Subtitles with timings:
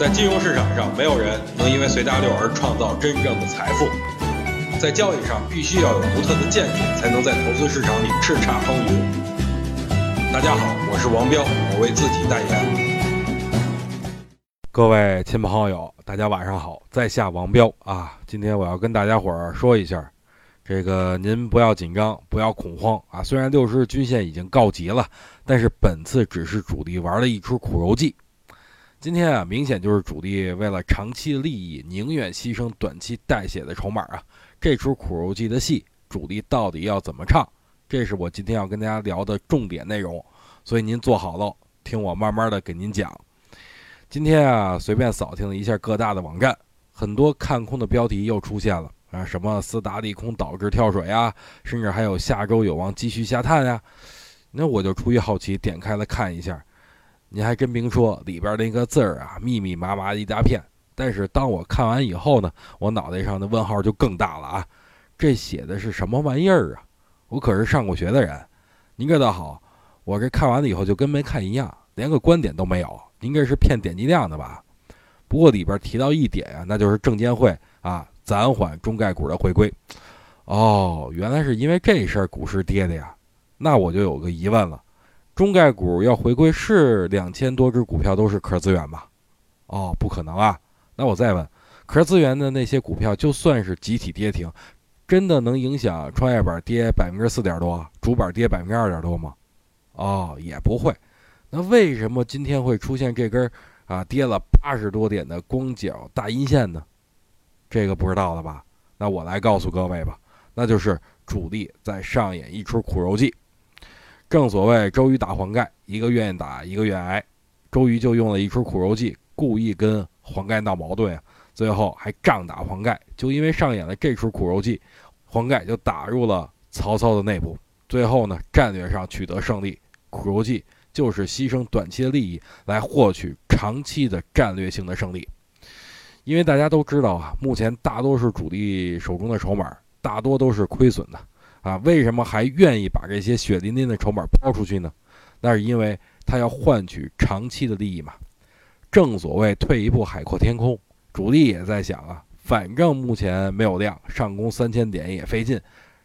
[0.00, 3.84] 在金融市场上，没有人能因为随大流而创造真正的财富。
[4.80, 10.32] 在交易上，必须要有独特的见解，才能在投资市场里叱咤风云。
[10.32, 12.48] 大家好，我是王彪，我为自己代言。
[14.72, 18.18] 各位亲朋好友，大家晚上好，在下王彪啊。
[18.26, 20.10] 今天我要跟大家伙儿说一下，
[20.64, 23.22] 这个您不要紧张，不要恐慌啊。
[23.22, 25.06] 虽然六十日均线已经告急了，
[25.44, 28.16] 但是本次只是主力玩了一出苦肉计。
[29.00, 34.22] 今天啊，明显就是主力为了长期利益，宁愿牺牲短期带血的筹码啊。
[34.60, 37.42] 这出苦肉计的戏，主力到底要怎么唱？
[37.88, 40.22] 这是我今天要跟大家聊的重点内容。
[40.66, 41.50] 所以您坐好了，
[41.82, 43.10] 听我慢慢的给您讲。
[44.10, 46.54] 今天啊，随便扫听了一下各大的网站，
[46.92, 53.80] 很多看空的标题又出现了啊，什么斯达利空导致跳水啊，甚至还有下周有望继续下探呀。
[54.50, 56.62] 那我就出于好奇，点开了看一下。
[57.32, 60.60] 您还真别说，里边那个字儿啊，密密麻麻一大片。
[60.96, 62.50] 但是当我看完以后呢，
[62.80, 64.66] 我脑袋上的问号就更大了啊！
[65.16, 66.82] 这写的是什么玩意儿啊？
[67.28, 68.38] 我可是上过学的人，
[68.96, 69.62] 您这倒好，
[70.02, 73.00] 我这看完了以后就跟没看一样，连个观点都没有。
[73.20, 74.60] 您这是骗点击量的吧？
[75.28, 79.72] 不过里边提到一点啊，那就是证监会啊暂缓中概股的回归。
[80.46, 83.14] 哦，原来是因为这事儿股市跌的呀？
[83.56, 84.82] 那我就有个疑问了。
[85.40, 89.08] 中概股要回归是两千多只股票都是壳资源吧？
[89.68, 90.60] 哦，不可能啊！
[90.96, 91.48] 那我再问，
[91.86, 94.52] 壳资源的那些股票，就算是集体跌停，
[95.08, 99.32] 真的能影响创业板跌百分之四点多，主板跌百分之二点多吗？
[99.92, 100.94] 哦，也不会。
[101.48, 103.50] 那为什么今天会出现这根
[103.86, 106.84] 啊跌了八十多点的光脚大阴线呢？
[107.70, 108.62] 这个不知道了吧？
[108.98, 110.18] 那我来告诉各位吧，
[110.52, 113.34] 那就是主力在上演一出苦肉计。
[114.30, 117.20] 正所谓周瑜打黄盖，一个愿意打，一个愿挨。
[117.72, 121.22] 周瑜就用了一出苦肉计，故意跟黄盖闹矛盾啊，
[121.52, 122.98] 最后还仗打黄盖。
[123.16, 124.80] 就因为上演了这出苦肉计，
[125.24, 127.58] 黄盖就打入了曹操的内部。
[127.88, 129.76] 最后呢，战略上取得胜利。
[130.10, 135.28] 苦肉计就是牺牲短期的利益来获取长期的战略性的胜利。
[136.22, 141.18] 因为大家都知道啊，目前大多数主力手中的筹码大多都是亏损的。
[141.62, 144.92] 啊，为什么还愿意把这些血淋淋的筹码抛出去呢？
[145.40, 148.14] 那是因为他要换取长期的利益嘛。
[148.90, 150.78] 正所谓退一步海阔天空，
[151.12, 155.60] 主力也在想啊，反正目前没有量，上攻三千点也费劲，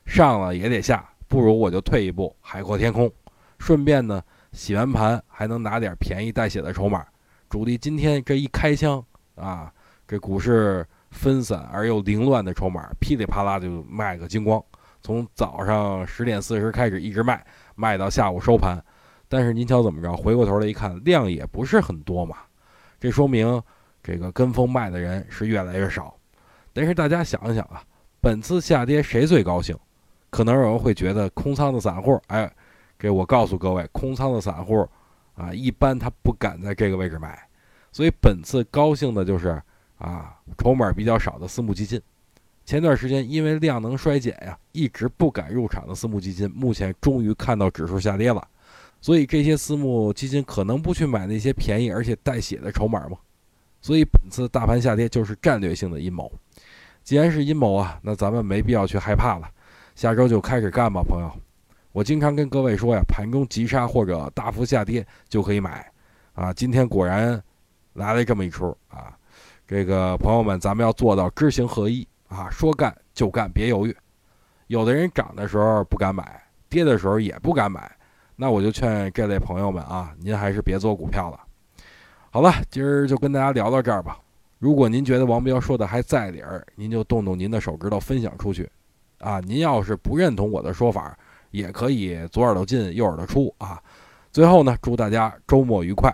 [0.05, 3.11] 上了也得下，不如我就退一步海阔天空，
[3.59, 4.21] 顺便呢
[4.51, 7.05] 洗完盘还能拿点便宜带血的筹码。
[7.49, 9.03] 主力今天这一开枪
[9.35, 9.71] 啊，
[10.07, 14.63] 这股市分散而又凌乱的筹码噼里啪啦就卖个精光。
[15.05, 17.45] 从早上十点四十开始一直卖，
[17.75, 18.83] 卖到下午收盘，
[19.29, 20.11] 但是您瞧怎么着？
[20.17, 22.37] 回过头来一看，量也不是很多嘛，
[22.99, 23.61] 这说明
[24.01, 26.17] 这个跟风卖的人是越来越少。
[26.73, 27.83] 但是大家想一想啊，
[28.19, 29.77] 本次下跌谁最高兴？
[30.31, 32.51] 可能有人会觉得空仓的散户，哎，
[32.97, 34.89] 这我告诉各位，空仓的散户
[35.35, 37.39] 啊，一般他不敢在这个位置买，
[37.91, 39.61] 所以本次高兴的就是
[39.99, 42.01] 啊，筹码比较少的私募基金。
[42.65, 48.45] 前段时间因为量能衰减呀，一直不敢入场的私募基金，目前终于看到指数下跌了，
[48.99, 53.17] 所以这些私募基金可能不去买那些便宜而且带血的筹码吗？
[53.81, 56.31] 所以本次大盘下跌就是战略性的阴谋。
[57.03, 59.47] 既然是阴谋啊，那咱们没必要去害怕了，
[59.93, 61.31] 下周就开始干吧，朋友。
[61.91, 65.87] 我经常跟各位说呀，盘中急杀或者大幅下跌就可以买，
[66.33, 67.39] 啊，今天果然
[67.93, 69.15] 来了这么一出啊，
[69.67, 72.07] 这个朋友们，咱们要做到知行合一。
[72.27, 73.95] 啊，说干就干，别犹豫。
[74.67, 77.91] 有的人涨的时候不敢买，跌的时候也不敢买，
[78.35, 81.39] 那我就劝这类朋友们啊，您还是别做股票了。
[82.31, 84.19] 好了，今儿就跟大家聊到这儿吧。
[84.57, 88.69] 如果您觉得王彪说的还在理儿，您就动动您的手指头分享出去。
[89.19, 91.17] 啊，您要是不认同我的说法，
[91.51, 93.81] 也可以左耳朵进右耳朵出啊。
[94.31, 96.13] 最后呢，祝大家周末愉快。